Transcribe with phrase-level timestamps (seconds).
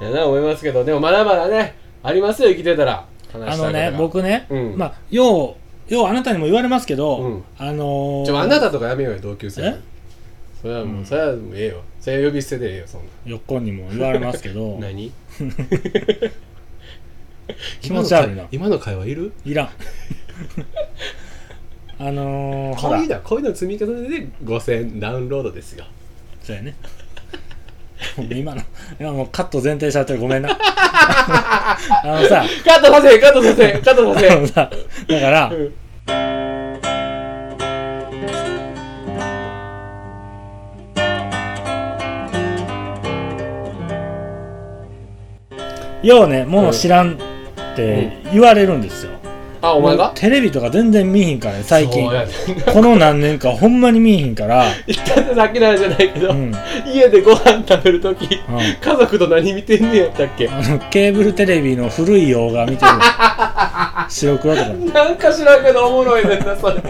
[0.00, 3.06] やな思いますけどでもまだまだねありますよ生きてたら。
[3.32, 4.78] 話あのね僕ね、うん。
[4.78, 5.56] まあよ
[5.90, 7.44] うようあなたにも言われますけど、うん。
[7.58, 9.80] あのー、ちょあなたとかやめようよ同級生え？
[10.62, 11.82] それはもう、うんそれはもうええよ。
[12.00, 13.06] それは呼び捨てでええよそんな。
[13.26, 14.78] 横にも言われますけど。
[14.80, 15.12] 何？
[17.80, 18.46] 気持ち悪いな。
[18.50, 19.32] 今の会話いる？
[19.44, 19.70] いらん。
[22.00, 25.84] あのー、こういうのこういうの積み重ねで5000ダウンロードですよ。
[26.42, 26.76] そうやね
[28.22, 28.62] 今の
[28.98, 30.50] 今もうカット前提しちゃってるごめんな。
[30.58, 32.44] あのさ。
[32.64, 34.70] カットさせカットさせカットさせあのさ
[35.08, 35.88] だから、うん。
[46.02, 47.16] ようねもの知らんっ
[47.76, 49.07] て言われるんですよ、
[49.60, 50.12] あお前が？
[50.14, 52.04] テレビとか全然見ひんからね最近。
[52.06, 52.32] そうやね。
[52.72, 54.64] この何年かほんまに見えへんから、
[55.14, 56.54] たってさっきの話じゃないけど、うん、
[56.86, 58.58] 家でご飯食べるときうん。
[58.58, 60.48] 家族と何見てんねやったっけ？
[60.48, 62.90] あのケーブルテレビの古い洋画見てる。
[64.08, 64.68] 白黒とか。
[64.94, 66.74] なんか知らんけどおもろいねんなそれ。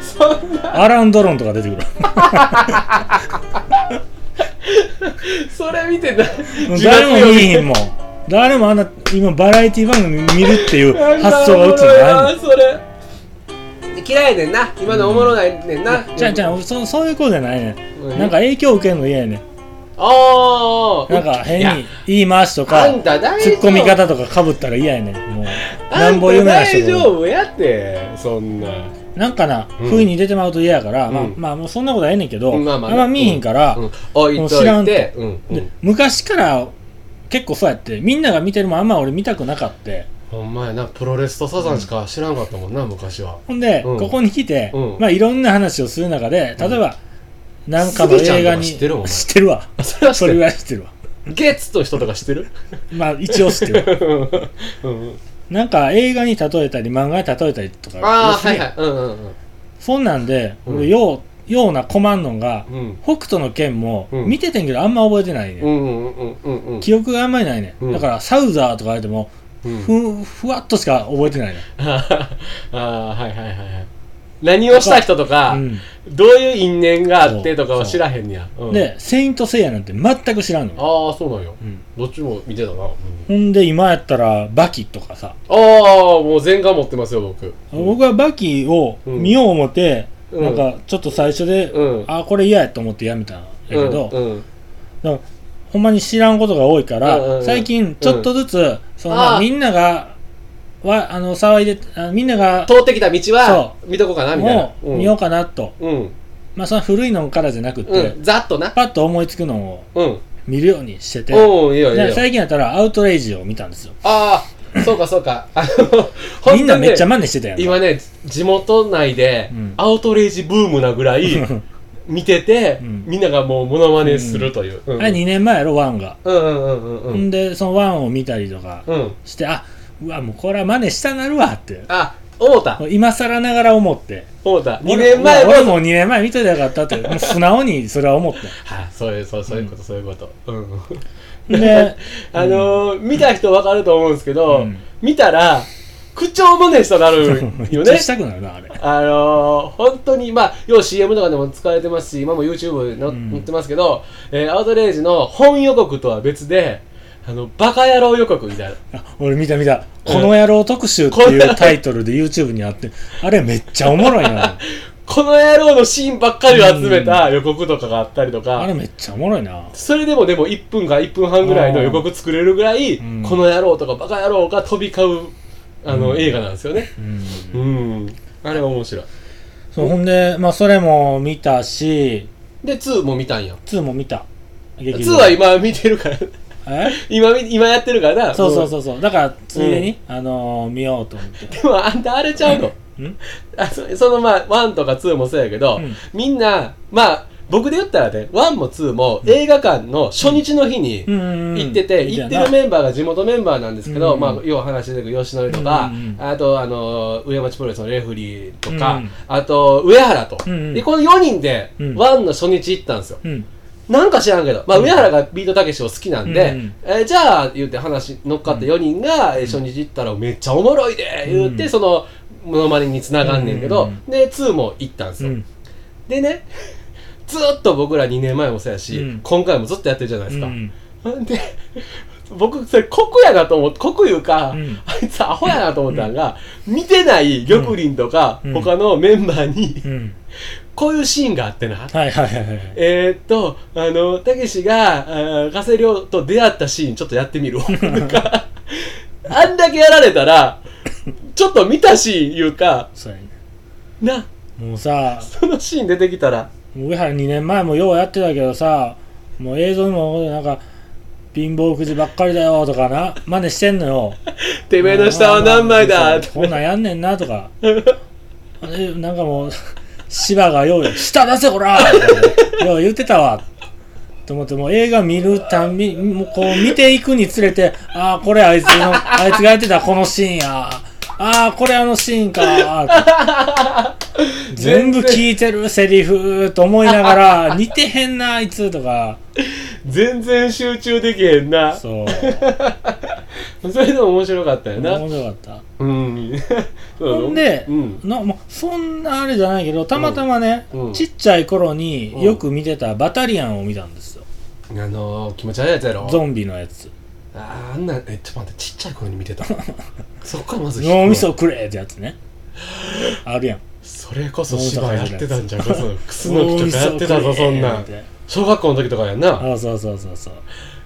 [0.00, 0.82] そんな。
[0.82, 1.82] アラン・ドロンとか出てくる。
[5.56, 6.24] それ見てな
[6.82, 7.76] 誰も見えへんもん
[8.32, 12.80] 誰もあんな今バラエティ番組見るっていう発想がうつないそれ
[14.08, 14.72] 嫌いねんな。
[14.80, 16.02] 今のおもろないねんな。
[16.16, 18.16] じゃあじゃあ俺そそういうことじゃないねうん。
[18.16, 19.40] んなんか影響受けるの嫌やねん。
[19.98, 22.88] ああなんか変に言い回しとあか
[23.38, 25.14] ツッコみ方とかかぶったら嫌やねん。
[25.36, 25.46] もう
[25.90, 28.68] あなんんぼた有名な人大丈夫やってそんな。
[29.14, 29.90] なんかな、うん。
[29.90, 31.34] 不意に出てまうと嫌やから、まあうん。
[31.36, 32.64] まあもうそんなことはええねんけど、うん。
[32.64, 34.48] まあまああんま見えへんから、うん。
[34.48, 35.12] 知らんといて。
[35.16, 35.70] うんうでん。
[35.82, 36.66] 昔から
[37.32, 40.06] 結構そうやってみんなが見てるもんあんま俺見たくなかって。
[40.30, 43.38] ほんまやなプロレスとサザンしか知らんかったもんな昔は。
[43.46, 43.98] ほんで、うん。
[43.98, 44.96] ここに来て、うん。
[45.00, 46.96] まあいろんな話をする中で例えば、
[47.66, 49.68] なんかのスギちゃんとか映画に知ってるお前知ってるわ。
[49.82, 50.40] それは知ってる。
[50.40, 50.92] らい知ってるわ。
[51.26, 52.48] ゲッツと人とか知ってる？
[52.92, 54.50] まあ一応知ってる。
[54.84, 55.18] うん。
[55.50, 58.76] なんか映画に例えたり漫画に例えたりとかああ要するにはいはい。
[58.76, 59.16] うんうんうん。
[59.80, 60.76] そんなんで、うん。
[60.76, 62.98] 俺ようような困んのんが、うん。
[63.02, 64.26] 北斗の拳もうん。
[64.26, 67.92] 見ててんけどあんま覚えてないね、うんうんうんうんうん記憶があんまりないね、うん。
[67.92, 69.30] だからサウザーとか言われても
[69.64, 69.78] うん。
[69.78, 72.36] ふふわっとしか覚えてないね、 あ
[72.72, 73.56] あはいはいはいはい。
[74.42, 75.78] 何をした人とか、うん。
[76.08, 78.72] どういう因縁があってとかは知らへんねや、うん。
[78.72, 81.54] で「セイント・セイヤ」なんて全く知らんの、ああそうなんよ。
[81.62, 81.78] うん。
[81.96, 82.88] どっちも見てたな、うん。
[83.28, 85.56] ほんで今やったらバキとかさ、ああ
[86.20, 90.44] もう全巻持ってますよ僕僕はバキを見よう思って、うん。
[90.44, 92.04] なんかちょっと最初で、うん。
[92.06, 94.44] あこれ嫌やと思ってやめたんやけど、うん
[95.02, 95.20] うん。
[95.72, 97.44] ほんまに知らんことが多いから、うんうんうん。
[97.44, 100.14] 最近ちょっとずつ、そのみんなが
[100.82, 104.62] わあの騒いであみんなが通ってきた道は見とこうかなみたいな。
[104.62, 106.10] もう見ようかなと、うん。
[106.56, 108.22] まあその古いのからじゃなくて、うん。
[108.22, 108.70] ざっとな。
[108.70, 110.18] パッと思いつくのをうん。
[110.44, 112.06] 見るようにしてて、うんいいよいいよ。
[112.06, 113.92] で最近やったらアウトレイジを見たんですよ。
[114.02, 115.46] ああそうかそうか。
[115.54, 116.10] あの
[116.56, 119.74] みんなめっちゃ本真似してたやん今ね地元内でうん。
[119.76, 121.42] アウトレイジブームなぐらい
[122.06, 123.04] 見てて、うん。
[123.06, 125.00] みんながもうモノマネするという、うん。
[125.00, 127.20] あれ2年前やろワンが、うんうんうんうんうん。
[127.28, 129.64] んでそのワンを見たりとかうんして、あ
[130.04, 131.82] うわもうこれは真似したなるわって。
[131.88, 132.80] あ思った。
[132.90, 134.24] 今更ながら思って。
[134.44, 134.80] 思った。
[134.82, 137.08] 2俺年前も俺も2年前見といたらよかったって。
[137.08, 140.30] もう素直にそれは思って はいそういうそうそういうこと、そういうこと。
[140.46, 140.80] うん
[141.48, 141.96] で
[142.32, 144.76] あのー見た人わかると思うんですけど、うん。
[145.00, 145.62] 見たら
[146.14, 147.98] 口調真似したなるめよね。
[147.98, 148.70] したくなるなあれ。
[148.80, 153.30] あのー、本当にまあ要は CM とかでも使われてますし今も YouTube の、うん。
[153.30, 156.80] 載ってますけど、えーアウトレイジの本予告とは別で
[157.26, 159.00] あのバカ野郎予告みたいな。
[159.00, 162.90] あ俺見た見た「この野郎特集」っていうタイトルで YouTube にあって
[163.22, 164.58] あれめっちゃおもろいな
[165.04, 169.68] この野郎のシーンばっかりを集めた予告とかがあったりとか、あれめっちゃおもろいな。
[169.74, 173.22] それでもでも1分か1分半ぐらいの予告作れるぐらい、うん。
[173.22, 175.28] この野郎とかバカ野郎が飛び交う
[175.84, 176.18] あの、うん。
[176.18, 176.88] 映画なんですよね。
[177.54, 177.60] うん。
[177.60, 177.64] う
[178.04, 178.16] ん。
[178.44, 179.04] あれは面白い。
[179.72, 182.28] そうほんでまあそれも見たし。
[182.62, 183.54] で2も見たんや。
[183.66, 184.24] 2も見た。
[184.78, 186.18] 劇2は今見てるから。
[186.68, 186.90] え？
[187.10, 188.34] 今見今やってるからな。
[188.34, 189.00] そうそうそうそう。
[189.00, 191.46] だからついでに、あのー見ようと思って。
[191.46, 192.68] でもあんたあれちゃうの？
[192.68, 192.72] ん
[193.56, 195.94] あそそのまあ1とか2もそうやけど、うん。
[196.12, 201.54] みんなまあ僕で言ったらね1も2も映画館の初日の日にうん。
[201.56, 204.20] 行ってて、行ってるメンバーが地元メンバーなんですけど、うん。
[204.20, 209.10] まあ、要は話してく吉野とか、うんあとあの上町プロレスのレフリーとか、うん。
[209.28, 210.72] あと上原と、うん。
[210.72, 211.94] でこの4人でうん。
[211.98, 213.44] 1の初日行ったんですよ、うん。
[213.88, 214.84] なんか知らんけど、まあ、うん。
[214.84, 222.06] 上原がビートたけしを好きなんで、うんえーじゃあ言って話乗っかって4人が、えー初日行ったらめっちゃおもろいで言って、うんその
[222.44, 225.44] モノマネにつながんねんけど、うんで2も行ったんですよ、うん。
[226.08, 226.44] でね
[227.26, 229.20] ずーっと僕ら2年前もそうやし、うん。
[229.22, 230.72] 今回もずっとやってるじゃないですか、うん
[231.24, 231.40] で
[232.36, 234.78] 僕それ酷やなと思って酷いうか、うん。
[234.86, 236.36] あいつアホやなと思ったんが、
[236.66, 238.52] 見てない玉林とか、うん。
[238.54, 240.14] 他のメンバーに、うん。
[240.74, 242.60] こういうシーンがあってな、はいはいはいはい。
[242.76, 247.64] えー、っと、あの、たけしが、あー加瀬亮と出会ったシーンちょっとやってみるわ。
[247.82, 248.46] なんか、
[249.28, 250.60] あんだけやられたら、
[251.34, 253.28] ちょっと見たシーンいうか、そうやね。
[254.00, 254.26] な、
[254.58, 258.96] もうさそのシーン出てきたら、上原2年前もようやってたけどさ
[259.38, 260.58] もう映像にもなんか
[261.34, 264.14] 貧乏くじばっかりだよとかな真似してんのよ。
[264.68, 266.16] てめえの下は何枚だ？
[266.18, 266.28] って。
[266.28, 267.48] こんなんやんねんなとか。
[268.96, 269.50] なんかもう
[270.08, 271.78] 芝がよう「下出せこら!」
[272.64, 273.42] よう言ってたわ。
[274.24, 280.70] と思ってもう映画見るたんびもうこう見ていくにつれてああこれあいつのあいつがやってたこのシーンや
[281.18, 282.42] ああこれあのシーンか
[284.54, 289.18] 全部聞いてるセリフと思いながら似てへんなあいつとか
[289.86, 291.74] 全然集中できへんな。
[291.74, 292.06] そう
[293.72, 294.94] それでも面白かったよな。
[294.94, 296.32] 面白かったうん。
[296.98, 298.00] ほんで、うん。
[298.04, 304.24] なま、そんなあれじゃないけどたまたまね、うんちっちゃい頃にうんよく見てたバタリアンを見たんですよ、
[304.70, 306.08] あのー、気持ち悪いやつやろ。
[306.10, 306.90] ゾンビのやつ
[307.34, 309.44] あんな、え、ちょっと待って、ちっちゃい頃に見てた。
[310.22, 312.16] そっからまず脳みそくれってやつね。
[313.24, 313.58] あるやん。
[313.82, 315.62] それこそ芝やってたんじゃん。
[315.62, 317.82] か、その、クスノキとかやってたぞ、そんな。
[318.28, 319.52] 小学校の時とかやんな。
[319.52, 320.34] あそうそうそうそう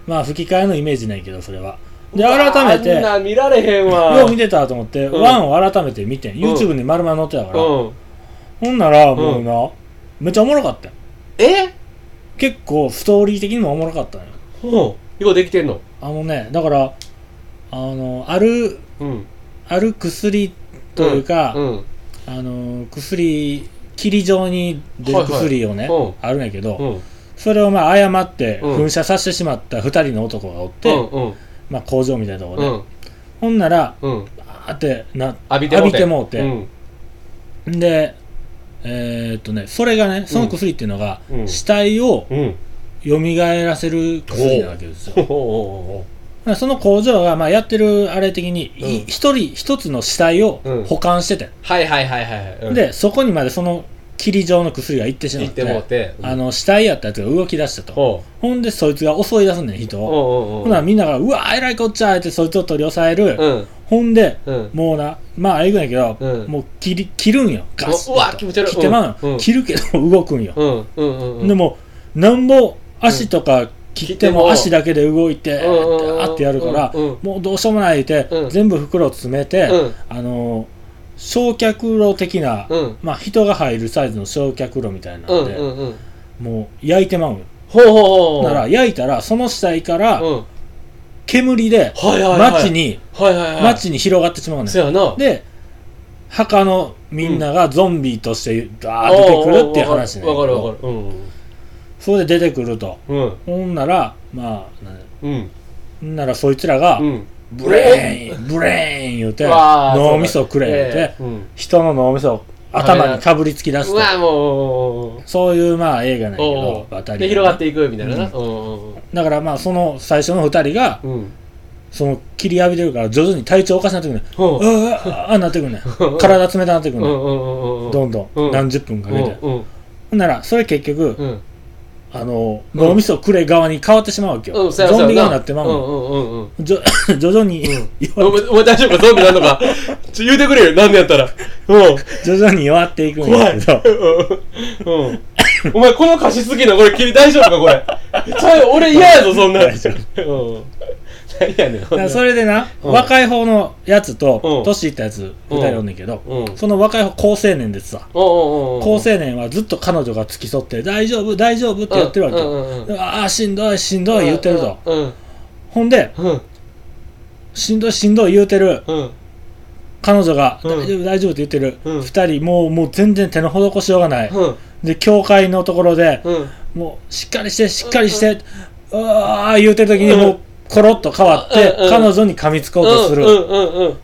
[0.06, 1.76] まあ吹き替えのイメージないけどそれは。
[2.14, 2.96] で改めて。
[2.96, 4.16] あんな見られへんわ。
[4.16, 5.20] よう見てたと思って、うん。
[5.20, 6.40] ワンを改めて見てん、ん。
[6.40, 7.90] YouTube に丸々載ってたから、うん。
[8.60, 9.68] ほんならもうな、
[10.20, 10.88] めっちゃおもろかった。
[10.88, 10.94] よ
[11.38, 11.74] え？
[12.38, 14.30] 結構ストーリー的にもおもろかったのよ。
[14.62, 15.05] ほう。
[15.18, 15.80] ようできてんの？
[16.00, 16.92] あのねだから
[17.70, 19.26] あのあるうん。
[19.68, 20.52] ある薬
[20.94, 21.84] というか、うん。
[22.26, 27.02] あの薬霧状に出る薬をね、はいはいうんあるんやけど、うん。
[27.36, 31.06] それをまあ誤ってうん噴射させてしまった2人の男がおって、うん。
[31.06, 31.34] うん。
[31.70, 32.82] まあ、工場みたいなところで、うん。
[33.40, 34.24] ほんならうん。
[34.46, 35.82] あーってな浴びてもうて。
[35.82, 36.40] 浴びてもうて
[37.66, 37.80] うん。
[37.80, 38.14] で
[38.84, 42.54] えーっとねそれがねその薬っていうのが、うん死体をうん。
[43.08, 43.18] 蘇
[43.64, 46.04] らせる薬なわけですよ。
[46.54, 48.72] その工場がまあやってるあれ的に
[49.06, 50.84] 一、人一つの死体をうん。
[50.84, 53.84] 保管してて、はいはいはいはいでそこにまでその
[54.16, 56.14] 霧状の薬が行ってしまってうて。
[56.22, 57.92] あの死体やったやつが動き出したと。
[57.92, 60.00] ほほんでそいつが襲い出すねん人う。
[60.02, 60.04] を。
[60.04, 60.64] おうおうおう。
[60.64, 63.66] ほなみんなが「うわえらいこっちゃ!」ってそいつを取り押さえる、うん。
[63.86, 64.70] ほんでうん。
[64.72, 66.46] もうなまあえぐいんやけど、うん。
[66.46, 67.64] もう切り切るんよ。
[67.76, 68.14] ガシッと。
[68.14, 68.70] うわ気持ち悪い。
[68.70, 69.36] 切ってまう。
[69.38, 70.54] 切るけど動くんよ。
[71.46, 71.76] でも
[72.14, 72.76] なんぼ
[73.06, 75.60] 足とか切っても足だけで動いて、
[76.20, 76.92] あってやるから、
[77.22, 80.66] もうどうしようもないって、うん全部袋詰めて、うんあのー
[81.16, 82.96] 焼却炉的な、うん。
[83.02, 85.44] まあ人が入るサイズの焼却炉みたいなうん。
[85.44, 85.94] ので。
[86.38, 88.44] もう焼いてまうんよほうほうほう。
[88.44, 90.44] なら焼いたらその死体からうん。
[91.24, 91.94] 煙で。
[92.38, 92.70] 街。
[92.70, 93.00] に。
[93.62, 94.70] 街に広がってしまうね。
[95.16, 95.42] で
[96.28, 100.88] 墓のみんながゾンビとしてガーッ出てくるっていう話ねわかるわかる。
[100.88, 101.12] うん。
[102.06, 103.32] それで出てくるとうん。
[103.44, 104.66] ほんならまあ
[105.22, 105.50] うん。
[106.00, 107.26] ほんならそいつらが、うん。
[107.50, 111.46] ブレーンブレーン言うて脳みそくれ言うて、ええうん。
[111.56, 115.20] 人の脳みそ頭にかぶりつき出すと。
[115.26, 118.30] そういうまあ映画なんやけおどで、広がっていくみたいなな。
[118.32, 118.94] ううん。
[119.12, 121.32] だからまあその最初の二人がうん。
[121.90, 124.64] その切り浴びてるから徐々に体調おかしくなってくるねほう。
[124.64, 127.08] んああああなってくるねん体冷たくなってくるね。
[127.08, 129.64] どんどうんん何十分かけてほ
[130.12, 131.40] んならそれ結局
[132.16, 132.22] うん。
[132.22, 136.50] あの脳みそくれ側に変わってしまうわけようん、ゾンビ側になってまうのうんうんうんうん。
[136.60, 136.78] じょ
[137.18, 137.64] 徐々に
[138.16, 139.06] お前、お前大丈夫か？
[139.06, 139.60] ゾンビなんのか？
[140.12, 140.72] ちょ、言うてくれよ。
[140.72, 141.28] なんでやったら。
[141.68, 141.96] うん。
[142.24, 143.30] 徐々に弱っていくん。
[143.30, 143.82] やけど
[144.84, 144.94] うん。
[145.08, 145.20] うん
[145.74, 147.58] お前、この歌詞好きな、これ、君大丈夫か？
[147.58, 147.84] これ。
[148.38, 149.62] ちゃう俺嫌やぞ、そんなん。
[149.68, 150.62] 大丈うん。
[151.40, 151.80] 何やねん。
[151.80, 156.56] だからそれでな、うん若い方のやつと、うん年いったやつ二人おんねんけど、うん。
[156.56, 162.50] その若い方高青年でさ、おうおうおう高青年はずっと彼女が付き添って、大丈夫、大丈夫ってやってるわけよ。
[162.50, 164.78] うんうんうんああ、しんどい、しんどい言ってると。
[164.84, 165.12] うん。
[165.70, 166.40] ほんで、うん。
[167.54, 169.10] しんどい、しんどい言うてるうん。
[170.02, 174.28] 彼女が、うん大丈夫、大丈夫って言ってるうん二人、もう、もう全然手の施しようがない。
[174.28, 174.54] うん。
[174.84, 176.80] で、教会のところで、うん。
[176.80, 178.38] もう、しっかりして、しっかりして、
[178.92, 180.38] ああ、言うてる時にうんもう、
[180.68, 183.24] コロッと変わって、彼女に噛みつこうとする。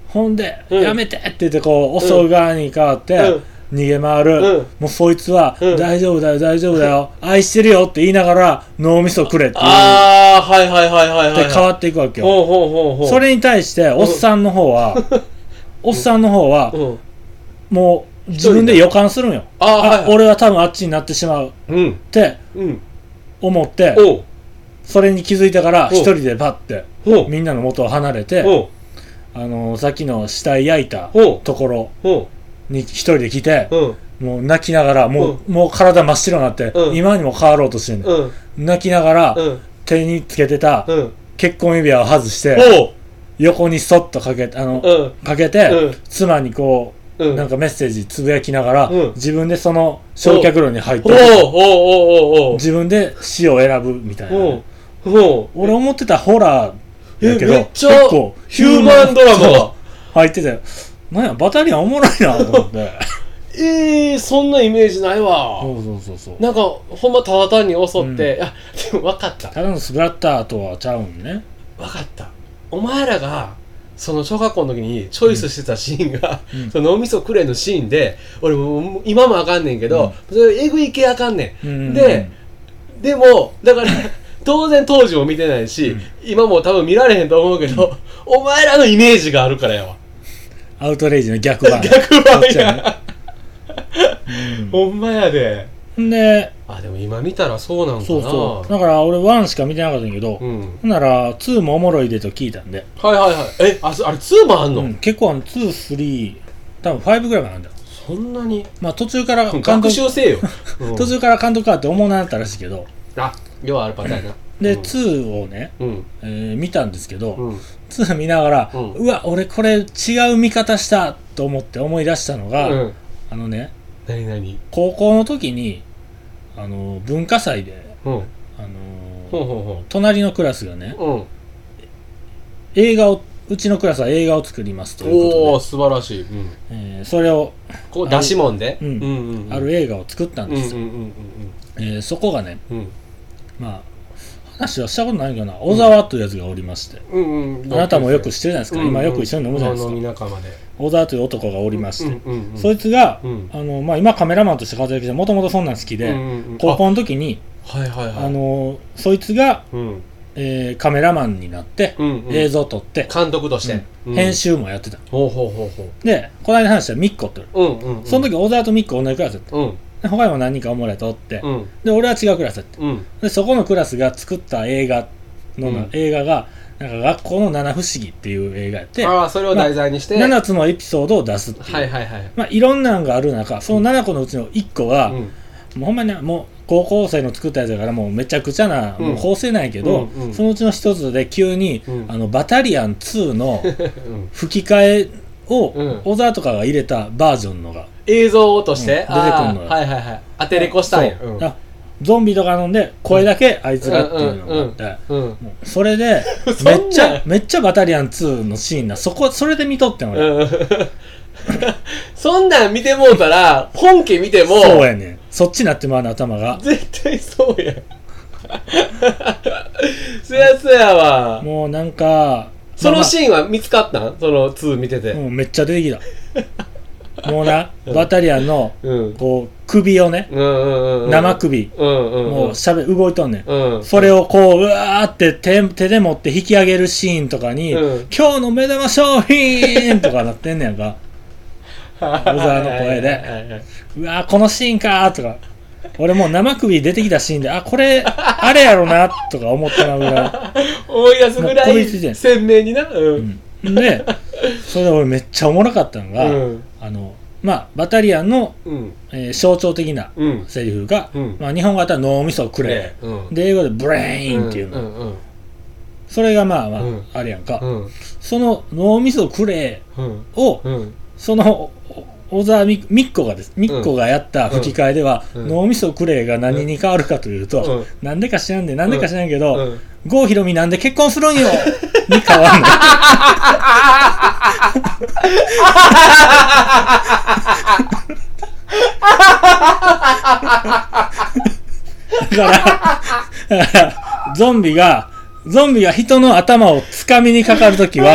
[0.08, 3.42] ほんで、うんやめてって言ってこう、襲う側に変わって、うん
[3.72, 11.44] 逃げ回る、うんもうそいつは、うん大丈夫だよ、大丈夫だよ、愛してるよって言いながら、脳みそくれってああ、はいはいはいはいはい。
[11.44, 13.06] で変わっていくわけよ。
[13.08, 14.94] それに対して、おっさんの方は、
[15.82, 16.98] おっさんの方はう、ん。
[17.70, 19.44] もう自分で予感するんよ。
[19.58, 21.98] あ俺は多分あっちになってしまうっうん。
[22.10, 22.80] てうん。
[23.40, 23.96] 思って。
[24.92, 25.92] それに気づいてからう。
[25.92, 26.84] ん一人でパッて
[27.28, 28.70] みんなの元を離れて、ほ
[29.34, 31.10] あのさっきの死体焼いた
[31.44, 32.28] ところ
[32.68, 33.68] に一人で来て
[34.22, 36.96] もう泣きながらもう,、もう体真っ白になって、うん。
[36.96, 38.64] 今にも変わろうとしてんねん、うん。
[38.64, 39.60] 泣きながら、うん。
[39.84, 41.12] 手につけてたうん。
[41.36, 42.94] 結婚指輪を外して、ほ
[43.38, 45.94] 横にそっとかけあの、かけて、うん。
[46.08, 47.36] 妻にこう、うん。
[47.36, 49.12] なんかメッセージつぶやきながら、うん。
[49.16, 51.08] 自分でその焼却炉に入って
[52.54, 54.60] 自分で死を選ぶみたいな、
[55.04, 55.60] ほう。
[55.60, 59.48] 俺思ってたホラーやけどえめっちゃ結構ヒューマンドラマ。
[59.48, 59.72] が
[60.14, 60.60] 入ってて
[61.10, 62.90] なんやバタリアンおもろいなと思って。
[63.54, 65.60] えー、そんなイメージないわ。
[65.60, 66.42] そうそうそうそう。
[66.42, 68.54] なんかほんまただ単に襲って、あ
[68.90, 69.48] でも分かった。
[69.48, 71.44] ただのスプラッターとはちゃうんね。
[71.78, 72.30] 分かった。
[72.70, 73.50] お前らが
[73.94, 76.70] その小学校の時にチョイスしてたシーンが、うん。
[76.70, 81.94] その脳みそくれのシーンで俺もう今もあかんねんけど、それえぐい系あかんねん、うん。
[81.94, 82.30] で
[83.02, 83.88] でもだから
[84.44, 87.96] 当然当時も見てないし、今も多分見られへんと思うけど、
[88.26, 89.96] お前らのイメージがあるからやわ。
[90.78, 91.80] アウトレイジの逆版。
[91.82, 93.00] 逆版や。
[94.72, 95.66] ほんまやで。
[95.96, 98.06] うんであでも今見たらそうなんかな。
[98.06, 98.72] そうそう。
[98.72, 100.78] だから俺1しか見てなかったんやけど、うん。
[100.80, 103.44] ほんなら2もおもろいでと聞いたんで、はいはいはい。
[103.60, 106.34] えあそあれ2もあんの、うん、結構あの23
[106.82, 107.68] 多分5ぐらいまであんだ。
[107.68, 107.74] よ
[108.06, 110.38] そんなにまあ途中から監学督習せえよ、
[110.80, 110.96] うん。
[110.96, 112.86] 途中から監督変わって思うなったらしいけど。
[113.16, 113.32] あ
[113.64, 114.34] 要はあるパターンやな。
[114.60, 114.80] で、うん。
[114.80, 116.04] 2をね、うん。
[116.22, 117.56] えー見たんですけど、うん。
[117.90, 119.84] 2見ながら、ううんわ俺これ違
[120.32, 122.92] う見方したと思って思い出したのが、うん。
[123.30, 123.72] あのね
[124.06, 124.58] 何何？
[124.70, 125.82] 高校の時に
[126.56, 128.22] あの文化祭でうん。
[128.58, 128.66] あ
[129.32, 130.94] の隣のクラスがね
[132.74, 137.52] 映画をうちのクラスは映画を作りますというおこお素晴らしい、うん、えーそれを
[137.90, 138.78] こう出しもんで？
[138.80, 138.88] うん。
[138.88, 139.52] うんうんうん。
[139.52, 141.12] ある映画を作ったんうんうんですよ、うんうん。
[141.78, 142.88] えーそこがねうん
[143.58, 143.92] まあ
[144.58, 145.54] 話はしたことないかな。
[145.54, 147.72] 小沢というやつがおりまして、うんうん。
[147.72, 150.48] あなたもよく知ってるじゃないですか、うん今よく一緒に飲むじゃないですか、飲み仲間で。
[150.78, 152.58] 小沢という男がおりまして、うんうんうん。
[152.58, 153.50] そいつが、うん。
[153.52, 156.58] あのまあ、今カメラマンとして活躍してもともとそんなん好きで、うんうんうん。
[156.58, 158.26] 高校の時にあはいはいはい。
[158.26, 160.02] あのそいつが、うん。
[160.34, 162.34] えーカメラマンになって、うんうん。
[162.34, 164.14] 映像撮って、監督として、うん。
[164.14, 164.98] 編集もやってた。
[165.10, 168.06] ほうほうほうほでこの間話したミッコってううんうんうん。
[168.06, 169.56] その時小沢とミッコ同じクラスだった。
[169.56, 169.70] うん。
[169.70, 169.76] で
[170.08, 171.68] 他にも何人かおもらいとおって、うん。
[171.84, 173.06] で俺は違うクラスだったうん。
[173.20, 175.08] でそこのクラスが作った映画
[175.58, 175.88] の、うん。
[175.92, 179.06] 映画がなんか学校の七不思議っていう映画やって。
[179.06, 185.20] ああそれを題材にして、7つのエピソードを出すっていう、はいはいはいまあ、いろんなんがある中その7個のうちの1個が、うん。
[185.76, 189.06] もうほんまにねもう高校生の作ったやつだからもうめちゃくちゃな、うん。
[189.08, 190.34] もう構成ないけど、うんうん。
[190.34, 192.04] そのうちの一つで急に、うん。
[192.08, 194.28] あのバタリアン2の うん。
[194.32, 195.08] 吹き替え
[195.46, 196.00] をうん。
[196.04, 199.68] 小沢とかが入れたバージョンのが映像として、うん出てくんのよ。
[199.68, 200.20] はいはいはい。
[200.38, 201.16] 当てれこしたんや。
[201.20, 201.38] そう。
[201.42, 201.54] あ
[202.00, 206.24] ゾンビとか飲んで声だけあいつがっていうのがあって、うんそれで
[206.64, 208.96] めっちゃめっちゃバタリアン2のシーンな。
[208.96, 210.48] そこそれで見とってん俺、うん
[212.16, 215.18] そんなん見てもうたら本家見てもそうやねん。
[215.30, 216.58] そっちなってまうの頭が。
[216.60, 217.72] 絶対そうや。
[220.24, 221.40] そやそやわ。
[221.42, 224.14] もうなんかそのーシーンは見つかったん？
[224.18, 225.14] その2見てて。
[225.14, 226.00] もうめっちゃ出てきた
[227.26, 229.14] もうなバタリアンのうん。
[229.14, 233.50] こう首をね生首もうしゃべ動いとんねん。
[233.50, 233.84] うん。
[233.84, 238.06] それをこううわーって手手で持って引き上げるシーンとかに、うん。
[238.14, 240.96] 今日の目玉商品とかなってんねやんか。
[242.00, 243.62] 小沢の声で。
[243.98, 245.36] うわーこのシーンかーとか。
[245.98, 250.52] 俺もう生首出てきたシーンであこれあれやろなとか思ったなぐら
[250.88, 252.88] 思い出すぐらい鮮明にな。
[252.88, 253.40] うん。
[253.64, 254.04] い、うん、で
[254.64, 258.92] それで俺めっちゃおもろかったのが、うんあのまあバタリアンの、うん。
[259.12, 260.44] えー象徴的なうん。
[260.46, 261.36] セリフが、うん。
[261.40, 263.34] まあ、日本語だったら脳みそくれ、うん。
[263.34, 265.14] で英語でブレインっていうの、うんうん
[266.08, 267.02] それがまあまあ、うん。
[267.14, 267.88] あれやんか、うん。
[268.20, 270.24] その脳みそくれうん。
[270.36, 270.94] を、うん。
[271.16, 273.52] そのお小沢みみっこがです。
[273.56, 275.48] みっこがやった吹き替えでは、うん。
[275.48, 277.86] 脳みそくれが何に変わるかというと、うん。
[278.00, 279.80] なんでか知らんでなんでか知らんけど、うん。
[280.06, 281.46] 郷ひろみなんで結婚するんよ
[282.08, 282.66] に変わんの。
[292.30, 292.48] だ
[293.66, 295.10] からゾンビが
[295.46, 298.08] ゾンビが人の頭をつかみにかかるときは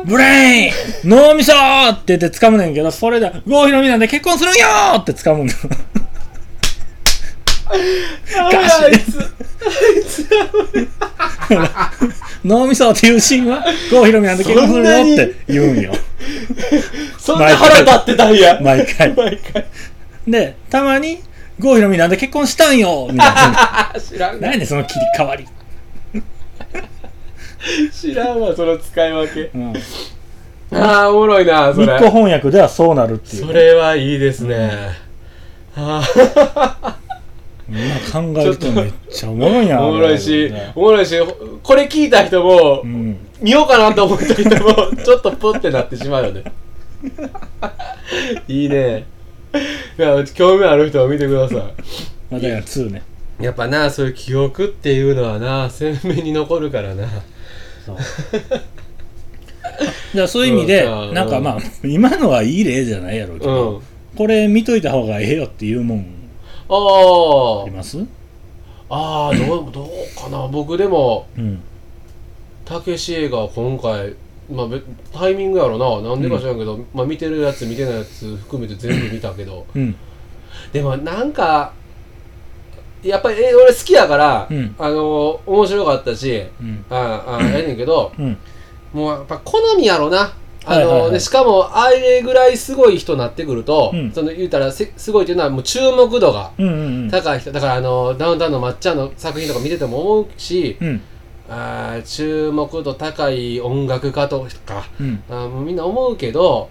[0.00, 0.72] あブレイン
[1.04, 1.52] 脳みそ
[1.90, 4.66] って言って掴むねんけど、それで、郷ひろみなんで結婚するんよ
[4.98, 5.54] って掴むんだ。
[5.54, 5.96] ー
[8.38, 10.28] あいつあいつ
[12.44, 15.92] 脳みそっていうシーンは、郷ひろみなんで結婚するよって言うんよ。
[17.18, 19.12] そんな腹立ってたんや毎回。
[19.14, 19.66] 毎回
[20.28, 21.18] で、たまに、
[21.58, 23.92] 郷ひろみなんで結婚したんよみたいな。
[23.92, 25.48] あ 知らん何やねんその切り替わり。
[27.92, 29.50] 知らんわその使い分け。
[29.54, 29.74] うん、
[30.72, 33.46] ああおもろいなそ日れ光翻訳ではそうなるっていう。
[33.46, 34.70] それはいいですね、
[35.76, 36.02] あ
[37.68, 41.14] 今考えるとめっちゃおもろいなあおもろいし、ねおもろいし
[41.62, 43.18] これ聞いた人も、うん。
[43.40, 46.44] 見ようかなと思った人も ちょっとプってなってしまうよね。
[48.48, 49.04] いいね。
[49.98, 51.54] いや興味ある人は見てくださ
[52.30, 53.02] まあだから2ね。
[53.40, 57.06] いやっぱなそういう記憶っていうのはな鮮明に残るからな
[57.86, 57.96] そう。
[60.16, 61.14] だそういう意味で、うん。
[61.14, 63.82] なんかまあ今のはいい例じゃないやろうけうど、ん。
[64.16, 66.06] これ見といた方がええよっていうもん。
[66.68, 67.98] ああります？
[68.88, 70.46] あああどうどうかな。
[70.48, 71.60] 僕でもうん。
[72.64, 74.14] たけし映画今回
[74.50, 74.80] まあべ
[75.12, 76.08] タイミングやろな。
[76.08, 79.66] なんでか知らんけど、まあ見てるやつ見てないやつ含めて全部見たけど。
[79.74, 79.94] うん。
[80.72, 81.72] でもなんか
[83.08, 84.74] やっぱりえ俺好きやから、うん。
[84.78, 86.84] あの面白かったしうん。
[86.90, 88.36] ああやねんけどうん。
[88.92, 90.32] もうやっぱ好みやろな。
[90.68, 94.12] あの、はいはいしかもあれぐらいすごい人になってくると、うん。
[94.12, 97.52] その言うたらせすごいっていうのはもう注目度がうんうん高い人。
[97.52, 101.00] だからあのダウンタウンのまっちゃんの作品とか見てても思うし、うん。
[101.48, 105.22] あー注目度高い音楽家とかうん。
[105.30, 106.68] あーもうみんな思うけど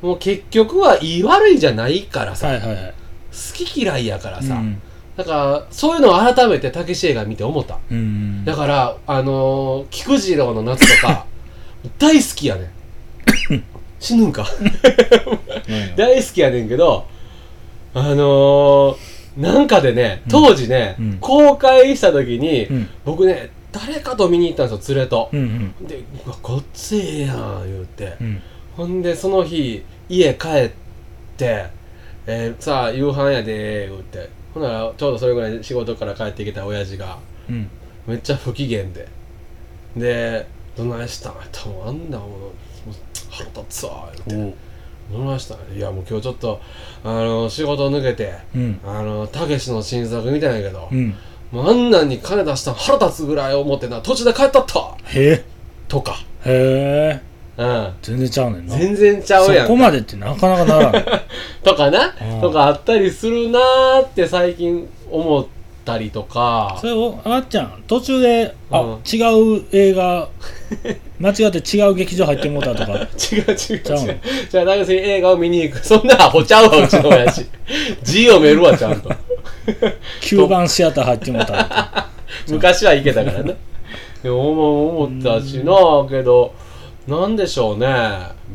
[0.00, 2.94] もう結局はいい悪いじゃないからさ、はいはいはい。
[3.32, 4.80] 好き嫌いやからさ、うん
[5.16, 7.78] だからそういうのを改めてたけし映画見て思った。
[7.90, 8.44] うん。
[8.44, 11.26] だからあのー、菊次郎の夏とか
[11.98, 12.62] 大好きやね
[13.56, 13.64] ん。
[14.00, 14.46] 死ぬんか。
[15.68, 15.96] うん。
[15.96, 17.06] 大好きやねんけど
[17.94, 21.18] あのー、なんかでね当時ね、うん。
[21.20, 22.88] 公開した時に、うん。
[23.04, 25.28] 僕ね誰かと見に行ったんですよ連れと。
[25.32, 25.74] う、ん。
[25.86, 28.42] でうわごっつええやん言うて、うん。
[28.76, 30.70] ほんでその日家帰っ
[31.36, 31.66] て、
[32.26, 37.18] えーさあ夕飯やで言うてほんならちょうどそれぐらい仕事から帰ってきた親父が
[37.50, 37.68] うん。
[38.06, 39.08] めっちゃ不機嫌で。
[39.96, 41.88] で「どないしたん?」ってもう。
[41.88, 42.50] あんなもの
[43.30, 44.56] 腹立つわ言うて。
[45.12, 46.60] おう「どないしたん?」いやもう今日ちょっと
[47.04, 48.80] あの仕事抜けてうん。
[48.86, 51.14] あのたけしの新作見たんやけど、うん。
[51.54, 55.44] あんなんに金出したん腹立つぐらい思ってな途中で帰ったったへ
[55.88, 58.76] とか、えへえうん、全然ちゃうねんな。
[58.76, 61.04] 全然ちゃうやんそこまでってなかなかならん。
[61.62, 62.14] とかな？
[62.34, 62.40] うん。
[62.40, 65.46] とかあったりするなーって最近思っ
[65.84, 66.76] たりとか。
[66.80, 68.90] それをあっちゃん途中であ、うん。
[69.04, 70.28] 違う映画
[71.20, 72.92] 間違って違う劇場入ってもうたとか。
[72.96, 73.56] 違う違う違う。
[73.56, 74.14] ちゃうの？
[74.50, 75.86] じゃあ大学映画を見に行く。
[75.86, 77.46] そんなアホちゃうわうちの親父。
[78.02, 79.10] 字読めるわちゃんと。
[80.20, 82.08] 9番シアター入ってもうたとか
[82.48, 83.56] 昔は行けたからね
[84.22, 85.72] でも思思ったしな
[86.08, 86.52] けど
[87.06, 87.86] なんでしょうね。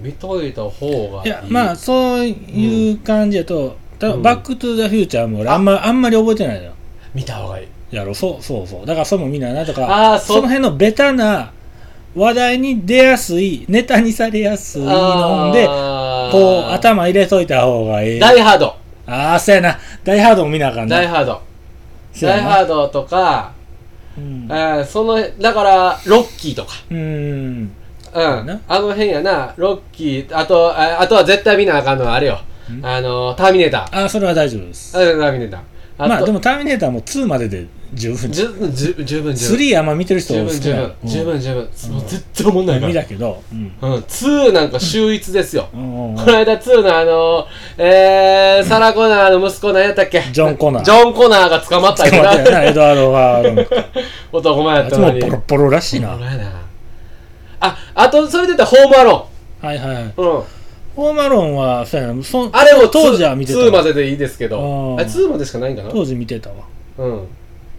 [0.02, 1.28] 見といた方がいい。
[1.28, 4.22] いやまあそういう感じやと、たうん。
[4.24, 6.72] バック・トゥ・ザ・フューチャーも俺あんまあんまり覚えてないのよ。
[7.14, 7.68] 見た方がいい。
[7.96, 8.86] やろそうそうそう。
[8.86, 9.66] だからそれも見ないな。
[9.66, 11.52] とかあーそその辺のベタな
[12.16, 16.32] 話題に出やすいネタにされやすいのであー。
[16.32, 18.20] こう頭入れといた方がええ。
[18.20, 18.76] ダイハード。
[19.06, 19.80] ああそうやな。
[20.04, 20.98] ダイハードも見なあかんな。
[20.98, 21.42] ダイハード。
[22.14, 22.44] そうやな。
[22.44, 23.52] ダイハードとか
[24.18, 24.48] うん。
[24.50, 26.72] えーそのだからロッキーとか。
[26.90, 27.72] うん
[28.14, 28.46] うん。
[28.46, 29.54] なあの辺やな。
[29.58, 32.40] ロッキーあとああとは絶対見なあかんのはあれよ。
[32.72, 32.86] ん？
[32.86, 34.02] あのターミネーター。
[34.02, 34.96] ああそれは大丈夫です。
[34.98, 35.62] あターミネーター
[35.98, 38.32] まあでもターミネーターも2までで十分。
[38.32, 39.36] じゅじゅ十分。
[39.36, 40.80] 十分3あんま見てる人十少ない。
[40.80, 40.96] 分。
[41.04, 41.70] 十分十分。
[41.76, 42.88] 十分もう絶対おもんないから。
[42.88, 43.44] 見だけど。
[43.52, 43.74] うん。
[43.82, 43.94] うん。
[43.96, 45.68] 2なんか秀逸ですよ。
[45.74, 50.22] この間2のあのえーサラ・コナーの息子何やったっけ？
[50.32, 50.84] ジョンコナー。
[50.84, 53.68] ジョン・コナーが捕まった捕まったよななエドワード・ガーロン。
[54.32, 55.20] 男前やったのに。
[55.20, 56.16] ボロボロらしいな
[57.60, 59.28] ああとそれで言ったらホームアロ
[59.62, 60.04] はいはいはい。
[60.04, 60.44] ーンうん。
[60.96, 62.24] ホームアローンはそうやな。
[62.24, 64.60] そんあれも当時は見てた2まででいいですけど。
[64.60, 65.00] うん。
[65.00, 65.90] あれ2までしかないんかな？
[65.90, 66.56] 当時見てたわ。
[66.98, 67.28] うん。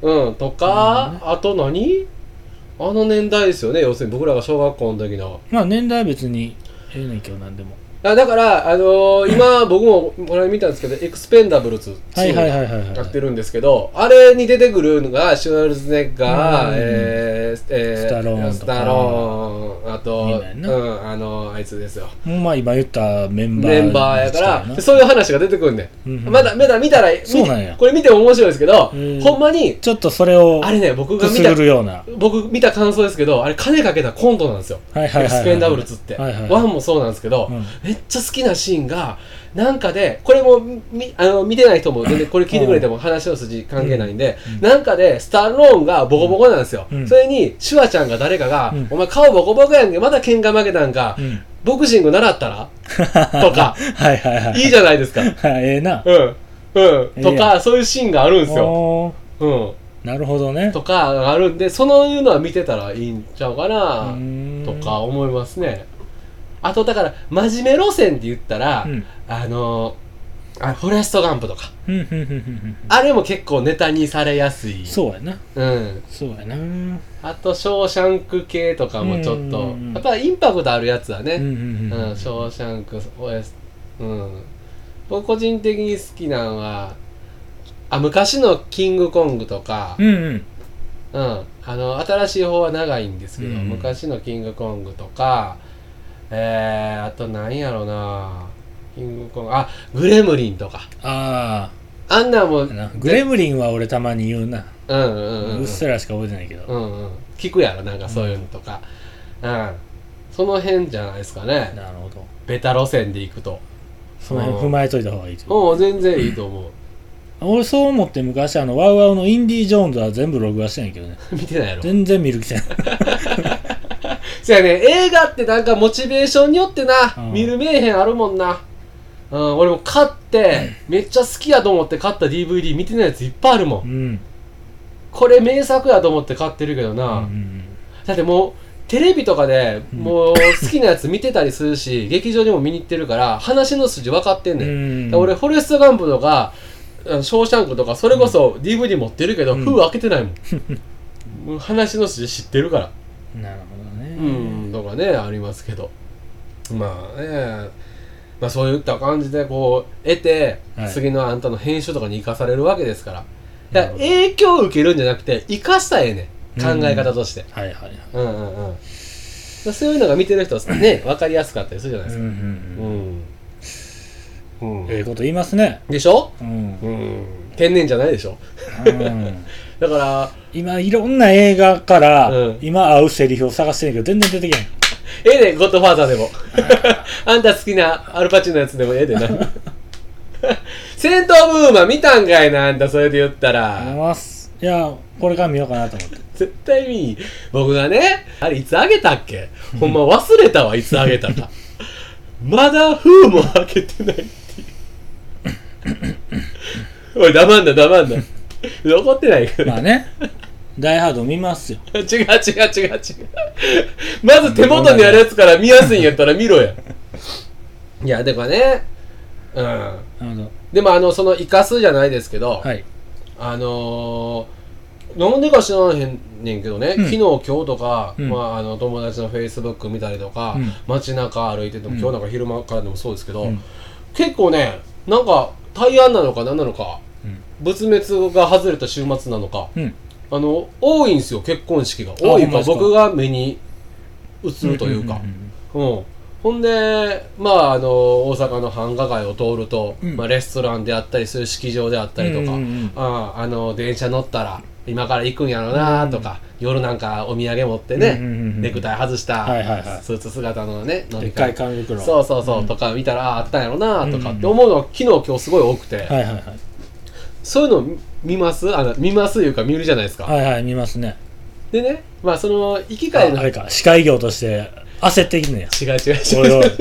[0.03, 0.35] うん。
[0.37, 2.07] とか、あと何？
[2.79, 3.81] あの年代ですよね。
[3.81, 5.41] 要するに僕らが小学校の時の。
[5.51, 6.57] まあ年代は別に
[6.95, 12.97] ええねんけどなんでもあだから、あのー 今僕もこれ見たんですけどエクスペンダブルズはいはいはいはいはい。
[12.97, 16.75] やってるんですけどあれに出てくるのがシュワルツェネッガー、うん。
[16.77, 22.07] えーえースタローンスタローンあとうんあのあいつですよ。
[22.25, 25.81] まあ今言ったメンバーメンバーやからそういう話が出てくるん。
[26.07, 27.75] うんまだまだ見たらそうなんや。
[27.77, 29.21] これ見ても面白いですけど、うん。
[29.21, 31.55] ほんまにちょっとそれをあれね僕が見た
[32.17, 34.79] 僕見た感想ですけどあれ金かけたコントなんですよ。
[34.95, 36.49] はいはいはいはいエクスペンダブルズって、はいはい。
[36.49, 39.19] ワンもそうなんですけど、うんめっちゃ好きなシーンが
[39.53, 44.69] なんかでこれもみあの見てない人も全然 これ聞いてくれても話の筋関係ないんで、うん。
[44.69, 47.09] なんかでスタローンがボコボコなんですよ、うん。
[47.09, 48.87] それにシュワちゃんが誰かが「うん。
[48.91, 51.41] お前顔ボコボコやんけまだ喧嘩負けたんか、うん。
[51.65, 52.69] ボクシング習ったら?
[53.43, 53.75] 」とか。
[53.97, 54.61] はいはいはい。
[54.61, 55.21] いいじゃないですか。
[55.21, 55.27] は
[55.59, 56.03] いええな。
[56.05, 56.15] うん。
[56.15, 56.35] うん。
[56.75, 59.71] ええとかそういうシーンがあるんですよ、おうん、
[60.05, 60.71] なるほどね。
[60.73, 64.15] とかがあるんでそういうのは見てたらいいんちゃうかうな
[64.65, 65.87] とか思いますね
[66.63, 69.05] あとだから真面目路線って言ったら、うん。
[69.29, 69.97] あの
[70.63, 71.71] あフォレストガンプとか。
[72.89, 74.87] あれも結構ネタにされやすい。
[74.87, 75.39] そうやな。
[75.55, 76.03] うん。
[76.09, 76.99] そうやな。
[77.23, 83.53] あと「ショーシャンク」系とかもちょっとやっぱインパクトあるやつはね、ショーシャンク OS
[84.01, 84.43] うん。
[85.09, 86.95] 僕個人的に好きなのは
[87.89, 89.97] あ昔のキングコングとか。
[89.99, 90.45] うんうん。
[91.13, 91.41] うん。
[91.65, 93.69] あの新しい方は長いんですけど、うん。
[93.71, 95.57] 昔のキングコングとか
[96.31, 98.47] えー、あと何やろな。
[98.95, 99.55] キングコング。
[99.55, 100.83] あグレムリンとか。
[101.03, 101.71] あ
[102.09, 104.65] あんなんもあなグレムリンは俺たまに言うな。
[104.89, 105.59] うんうんうんうん。
[105.61, 106.65] うっすらしか覚えてないけど。
[106.67, 107.11] うんうん。
[107.37, 108.81] 聞くやろなんかそういうのとか。
[109.43, 109.71] うん、
[110.33, 111.73] その辺じゃないですかね。
[111.75, 112.25] なるほど。
[112.47, 113.59] ベタ路線で行くと。
[114.21, 115.79] その辺踏まえといた方がいいともう。
[115.79, 116.71] 全然いいと思う。
[117.43, 121.17] 俺そう思って昔あのワウワウのインディ・ージョーンズは全部録画してんやけどね。
[121.33, 121.83] 見てないやろ。
[121.83, 122.63] 全然見る気せん
[124.51, 128.61] そやね映画ってなんかモチベーションによってな、うん見る名へんあるもんな
[129.31, 133.83] うん、俺も買って、めっちゃ好きやと思って買った DVD 見てないやついっぱいあるも。
[133.85, 134.21] うんん
[135.13, 137.21] これ名作やと思って買ってるけどうな。
[137.21, 137.63] ん
[138.05, 138.53] だってもう、
[138.89, 144.69] テレビとかでうんもう好きなやつ見てたりするし、劇場にも見に行ってるから、話の筋分かってんねん。
[144.69, 146.53] うん俺、フォレストガンプとか、
[147.05, 151.59] ショーシャンクとか、それこそ DVD 持ってるけど、うん封開けてないもん。
[151.61, 152.91] 話の筋知ってるから。
[153.41, 155.91] なるほどねうん、とかね、ありますけど。
[156.75, 157.69] まあね、
[158.41, 163.25] まあそういった感じでこう、得て、はい次のあんたの編集とかに生かされるわけですから。
[163.73, 166.81] だから影響を受けるんじゃなくて、生かしたらええねん。
[166.81, 167.45] 考え方として。
[167.51, 168.77] はいはいはいうんうんうん。
[168.81, 172.25] そういうのが見てる人はね、わかりやすかったりするじゃないですか。
[172.25, 173.25] うんうん
[174.63, 174.85] うんうん。
[174.85, 174.91] うん。
[174.91, 176.33] ええこと言いますねでしょ？
[176.41, 177.25] うんうん。
[177.57, 178.39] 天然じゃないでしょ？
[178.87, 179.45] うん
[179.81, 184.61] だから、今いろんな映画から、うん今合うセリフを探してるけど全然出てけん
[185.25, 186.31] ええねん、ゴッドファーザーでも。
[187.25, 189.23] あんた好きなアルパチンのやつでもええでな。
[190.97, 193.97] 戦闘ブーマー見たんかいな、あんたそれで言ったありがとうございら。
[193.97, 197.19] ますいやこれから見ようかなと思って絶対見いい。
[197.53, 199.49] 僕がね、あれいつあげたっけ？
[199.79, 201.49] ほんま忘れたわ、いつあげたか。
[202.45, 204.27] まだ封も開けてないってい
[207.17, 207.21] う。
[207.25, 208.17] おい、黙んな、黙んな。
[208.85, 209.49] 怒ってない。
[209.49, 209.73] から。
[209.75, 210.07] まあね。
[210.79, 211.79] ダイハード見ますよ。
[211.95, 213.01] 違う違う違う違う。
[214.23, 216.73] まず手元にあるやつから見やすいんやったら見ろや。
[218.05, 218.85] いや、でもね、
[219.55, 219.65] うん。
[219.65, 220.51] なるほど。
[220.73, 222.85] でもあの、その生かすじゃないですけど、はい。
[223.39, 227.05] あのー、なんでか知らへんねんけどね、うん。
[227.05, 228.31] 昨日今日とか、うん。
[228.31, 230.73] まあ、あの友達のフェイスブック見たりとか、うん。
[230.87, 232.01] 街中歩いてても、うん。
[232.01, 233.61] 今日なんか昼間からでもそうですけど、うん。
[234.15, 237.10] 結構ねなんか対案なのか何なのかうん
[237.61, 239.69] 仏滅が外れた週末なのか。
[239.77, 239.95] うん。
[240.33, 242.13] あの多いんですよ結婚式が。
[242.13, 243.59] あ多いか僕が目に
[244.45, 246.05] 映るというか、んんんうん、
[246.43, 250.17] ほんで、まあ、あの大阪の繁華街を通ると、うん。
[250.17, 260.03] まあ、レストランであったりする式場であったりとか、うんうんうんああの電車乗ったら今から行くんやろなとか、夜なんかお土産持ってね、うんうんうんうんネクタイ外した、はいはいはい。
[260.03, 266.70] スーツ姿のね乗でっかいり換え紙袋そうそうそう、んとか見たらあああったんやろなとかうんって思うのは昨日今日すごい多くて、はいはいはい
[267.43, 268.75] そういうの見ます？
[268.77, 271.17] あの見ますいうか見るじゃないですか、はいはい見ますね。
[271.73, 273.67] でねまあその行き帰りのああれか。
[273.69, 275.69] 司会業として焦ってきんねや。
[275.69, 276.67] 違う違うおいおい。
[276.67, 276.77] 違 う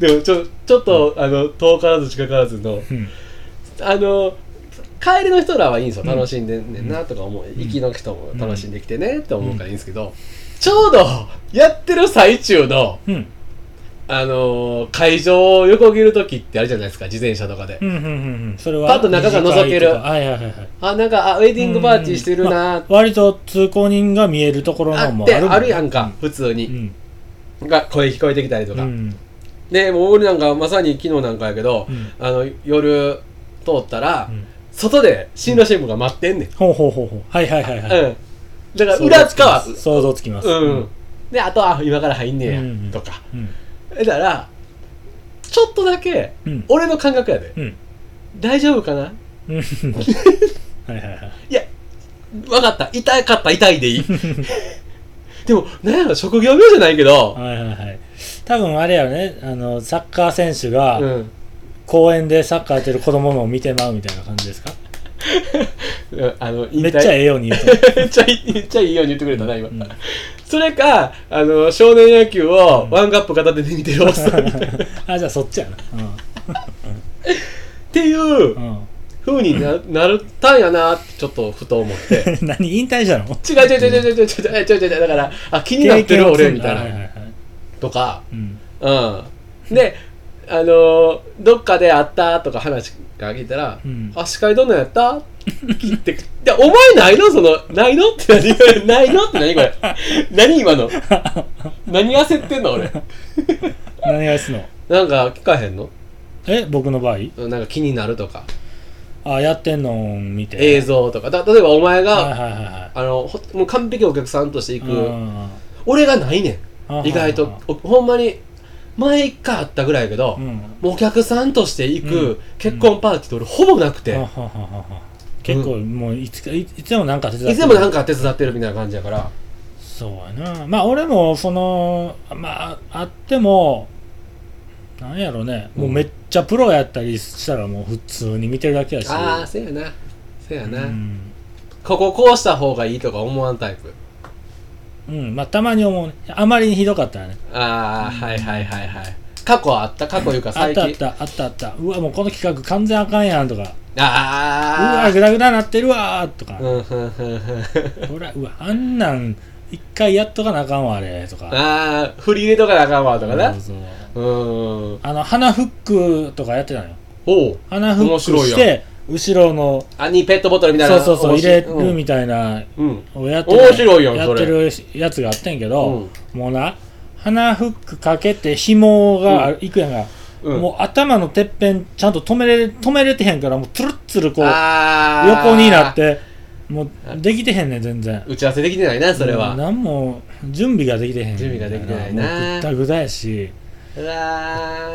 [0.00, 3.08] でもちょちょっと、あの遠からず近からずのうん。
[3.80, 4.34] あの
[5.00, 6.02] 帰りの人らはいいんですよ。
[6.04, 6.10] うん。
[6.10, 10.12] 楽しんでんねんなとか思う、行きの人も楽しんできてねって思うからいいんですけど、
[10.58, 11.06] ちょうど
[11.52, 13.26] やってる最中の、うん
[14.12, 18.08] あのー会場を横切る時ってあるじゃないですか自転車とかで、うんうんうんう
[18.54, 18.54] ん。
[18.58, 19.86] それはパッと中が覗ける。
[19.86, 20.68] いはいはいはい。
[20.80, 26.92] あなんかあウェディングパーティーしてるなまあ割と通行人が見えるところのもあるあるやんか、普通に、
[27.60, 27.68] うん。
[27.68, 29.14] が声聞こえてきたりとか、うん。
[29.70, 32.12] でもう俺なんかまさに昨日なんかやけど、うん。
[32.18, 33.20] あの夜
[33.64, 34.44] 通ったら、うん。
[34.72, 37.22] 外で新郎新婦が待ってんねん、ほうほうほうほう。
[37.28, 38.00] はいはいはいはい。
[38.00, 38.16] うん。
[38.74, 40.48] だから裏側想像つきます。
[40.48, 40.88] うん、
[41.30, 42.90] であとは今から入んねや、うん。
[42.90, 43.22] とか。
[43.32, 43.48] うん
[43.98, 44.48] だから
[45.42, 46.64] ちょっとだけうん。
[46.68, 47.74] 俺の感覚やで、うん。
[48.38, 49.12] 大丈夫かな？
[49.48, 49.56] うん。
[49.56, 49.64] はい
[50.88, 51.32] はいはい。
[51.50, 51.62] いや
[52.32, 52.88] 分かった。
[52.92, 54.04] 痛かった痛いでいい。
[55.46, 57.98] でもなんやろ職業病じゃないけど、はいはいはい。
[58.44, 59.38] 多分あれやろね。
[59.42, 61.30] あのサッカー選手がうん。
[61.86, 64.72] 公園でサッカーやってる子供のを見てまうみたいな感じですか？
[66.38, 66.82] あの引退。
[66.82, 67.66] めっちゃええように言うと。
[68.00, 69.78] めっちゃいいめっちゃいいように言ってくれたな今、うん
[70.50, 74.44] それかあの少年野球をワンカップ片手で見てるおっさん。
[74.44, 74.70] みたいなっ
[75.06, 75.76] あじゃあそっちやな。
[77.92, 78.78] ていううん。
[79.26, 82.38] うにななるたんやなってちょっとふと思って。
[82.42, 83.24] 何引退したの？
[83.26, 86.82] 違う違う違う違う違う違う違う違う違うだからあ気になってる俺みたいな、
[87.80, 89.94] とかうんうんで
[90.48, 95.20] あのーどっかで会ったとか話が聞いたら「うんあ司会どんなんやった?」
[95.80, 97.30] 聞いて「でお前ないの？
[97.30, 99.24] そのないの?」って何ないの？
[99.24, 99.74] って何これ？
[100.30, 100.88] 何今の？
[101.86, 102.90] 何焦ってんの俺？
[104.02, 104.62] 何がすの？
[104.88, 105.88] なんか聞かへんの？
[106.46, 107.18] え僕の場合？
[107.48, 108.44] なんか気になるとか。
[109.24, 110.56] あやってんのを見て。
[110.58, 111.30] 映像とか。
[111.30, 112.90] だ例えばお前が、はいはいはいはい。
[112.94, 115.48] あのほもう完璧お客さんとして行く、うん。
[115.86, 117.46] 俺がないねあん意外と。
[117.82, 118.40] ほんまに
[118.96, 120.46] 前一回あったぐらいやけど、うん。
[120.80, 122.38] もうお客さんとして行く、うん。
[122.58, 125.00] 結婚パーティーって俺ほぼなくて、ははははは
[125.42, 129.30] 結構もういつかいいつでもなんか手伝っていつでもなんか手伝ってるみたいな感じやから。
[129.80, 130.66] そうやな。
[130.66, 133.88] まあ俺もそのまああっても
[135.00, 139.08] なんやろね、もうめっちゃプロやったりしたらもう普通に見てるだけやし。
[139.08, 139.90] ああせやな。
[140.46, 141.18] せやな、うん、
[141.82, 143.92] こここうした方がいいとか思わんタイプ。
[145.08, 146.14] うん、まあたまに思うね。
[146.28, 147.36] あまりにひどかったらね。
[147.52, 149.16] ああ、はいはいはいはい。
[149.44, 150.06] 過去あった？
[150.06, 150.96] 過去いうかあっ最近。
[150.96, 151.22] たあった。
[151.22, 151.74] あったあった。
[151.78, 156.54] うわもうこの企画完全あかんやんとかうあわグダグダなってるわーとか、
[158.08, 159.36] ほらうわあんなん
[159.70, 161.46] 一回やっとかなあかんわあれとか。
[161.52, 163.52] ああ振り入れとかなあかんわとかな。
[163.54, 164.20] そうそう。
[164.20, 164.98] うん。
[165.02, 166.94] あの鼻フックとかやってたのよ。
[167.26, 167.58] おう。
[167.68, 168.48] 鼻フック面白いやん。
[168.48, 173.02] して後ろのあにペットボトルみたいなそうそうそう入れるみみたいなうん。
[173.14, 176.38] をやってる面白いやんやってるやつがあってんけど、うん。
[176.38, 176.74] もうな
[177.18, 180.06] 鼻フックかけて紐がいくやんが、
[180.42, 180.60] うん。
[180.60, 186.20] もう頭のてっぺんちゃんと止めれ止めれてへんからもうトゥルッツルこう横になって
[186.68, 188.22] もうできてへんねん全然。
[188.26, 189.48] 打ち合わせできてないなそれは。
[189.48, 191.36] もうなんも準備ができてへん。
[191.36, 192.22] 準備ができてないな。
[192.22, 193.50] もうぐったぐたやし。
[193.96, 194.14] うわ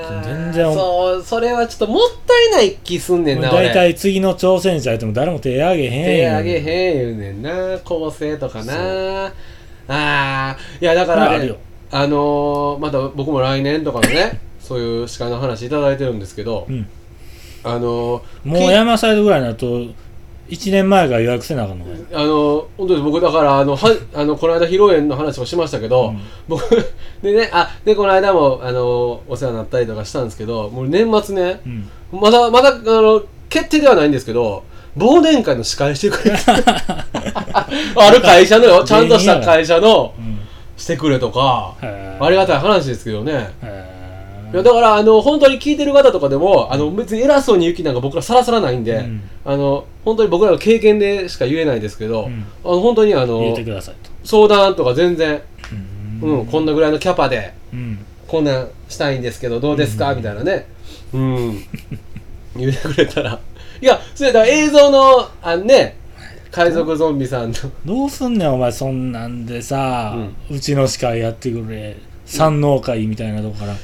[0.09, 0.23] ー。
[0.23, 9.33] 全然そうそれはちょっともったいない気すんねんな俺大体次の挑戦者やっても誰も手あげへん手あげへん言うねんな構成とかな。
[9.89, 10.81] あー。
[10.81, 11.53] いやだからね
[11.91, 16.87] あのー、また僕も来年とかのね そういう司会の話いただいてるんですけど、うん。
[17.63, 19.65] あのー、もう山サイドぐらいになると
[20.49, 23.01] 1年前から予約せなあかんのあの本当です。
[23.01, 26.21] 僕だからあのはあのこの間披露宴の話もしましたけど、うん。
[26.47, 26.63] 僕
[27.21, 31.89] でねあでこの間もあのお世話になったりとかしたんですけどもう年末ねうん。
[32.19, 34.63] まだまだあの決定ではないんですけど
[34.97, 36.35] 忘年会の司会してくれ
[37.95, 40.35] ある会社のよちゃんとした会社のうん。
[40.77, 43.53] してくれとかへありがたい話ですけどね。
[43.63, 43.94] へ
[44.53, 49.21] いやだからあの本当に聞いてる方とかでもあの別に偉そうに言う気なんか僕らさらさらないんで、うん。
[49.43, 52.45] あの本当に僕らの経験でしか言えないですけど、うん。
[52.63, 54.11] あの本当にあ言っのてくださいと。
[54.23, 55.41] 相談とか全然、
[56.21, 57.99] ううんこんなぐらいのキャパでうん。
[58.27, 60.67] こんなんしたいんですけどどうですか、みたいなね。
[61.13, 61.63] うん。
[62.55, 63.39] 言ってくれたら。
[63.81, 65.97] いやそれだ映像のあのね
[66.49, 67.57] 海賊ゾンビさんの。
[67.85, 70.15] どうすんねんお前そんなんでさ、
[70.49, 71.97] うちの司会やってくれ。
[72.25, 73.75] 山王会みたいなとこから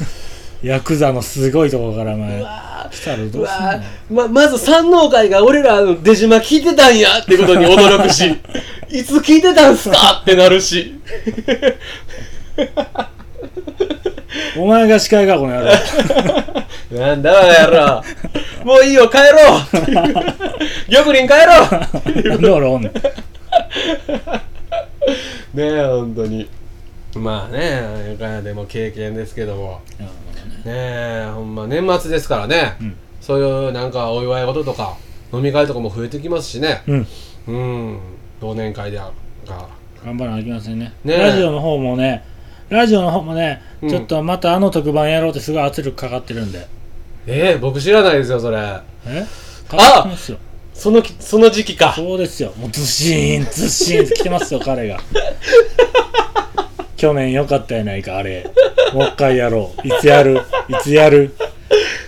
[0.62, 2.42] ヤクザのすごいとこからお前。
[2.90, 8.34] 来たらどうすんうわねんままず山王会が俺らの出島聞いてたんやってことに驚くし。
[8.88, 10.20] いつ聞いてたんすか？
[10.22, 10.94] ってなるし。
[14.56, 15.72] お前が司会かこの野郎。
[16.92, 18.02] なんだわやろ
[18.64, 19.60] もういいよ帰ろう。
[20.92, 22.28] 玉林帰ろう。
[22.30, 23.00] なんで俺おんねんね
[25.56, 26.48] え本当に
[27.18, 29.80] まあねゆかやでも経験ですけども。
[29.98, 30.62] ね。
[30.64, 32.96] えほんま年末ですからね、うん。
[33.20, 34.96] そういうなんかお祝い事とか
[35.32, 36.82] 飲み会とかも増えてきますしね。
[36.86, 37.06] うん。
[37.48, 38.00] うん。
[38.40, 39.10] 忘年会であ
[39.46, 39.68] が
[40.04, 40.92] 頑張らなきゃいけませんね。
[41.04, 41.18] ねえ。
[41.18, 42.24] ラジオの方もね
[42.68, 43.88] ラジオの方もね、うん。
[43.88, 46.66] ちょっとまたあの特番やろうってすごい圧力かかってるんで。
[47.26, 48.58] えー、僕知らないですよそれ。
[49.06, 49.26] え？
[49.68, 50.38] かかってますよ。
[50.74, 51.92] そのきその時期か。
[51.94, 52.52] そうですよ。
[52.56, 55.00] もうズシーンズシーンって来てますよ彼が
[56.96, 58.50] 去年よかったやないかあれ。
[58.92, 59.86] もう一回やろう。
[59.86, 60.40] いつやる？
[60.68, 61.34] いつやる？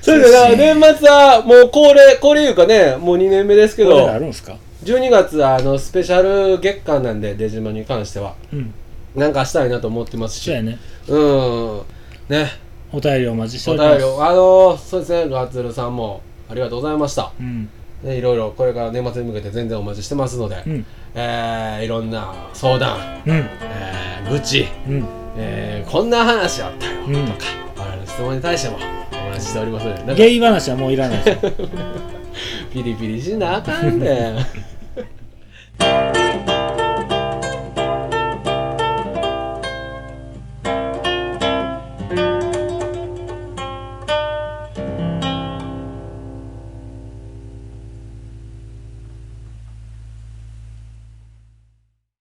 [0.01, 0.49] それでな
[0.81, 8.35] 年末はもう恒例恒例いうかねもう2年目ですけこれどあるんすか？12月はあのスペシャル月間なんで出島に関しては。
[8.53, 8.73] うん。
[9.15, 10.45] なんかしたいなと思ってますし。
[10.45, 10.79] そうやね。
[11.09, 11.83] うん。
[12.29, 12.51] ね。
[12.93, 13.99] お便りお待ちしておおります。
[13.99, 15.29] 便りをあのそうですね。
[15.29, 17.69] ガッツルさんもありがとうございました、うん
[18.03, 20.87] ね、いろいろこれから年末に向けて全然お待ちしてますので、うん。
[21.15, 23.49] えー、いろんな相談、うん。
[23.61, 25.05] えー、愚痴、うん。
[25.37, 27.27] えー、こんな話あったよ、うん。
[27.27, 27.39] とか
[27.77, 31.53] 我々の質問に対してもお話ししておりますので話はもういらないですよ。
[32.73, 34.47] ピリピリしなあかんねん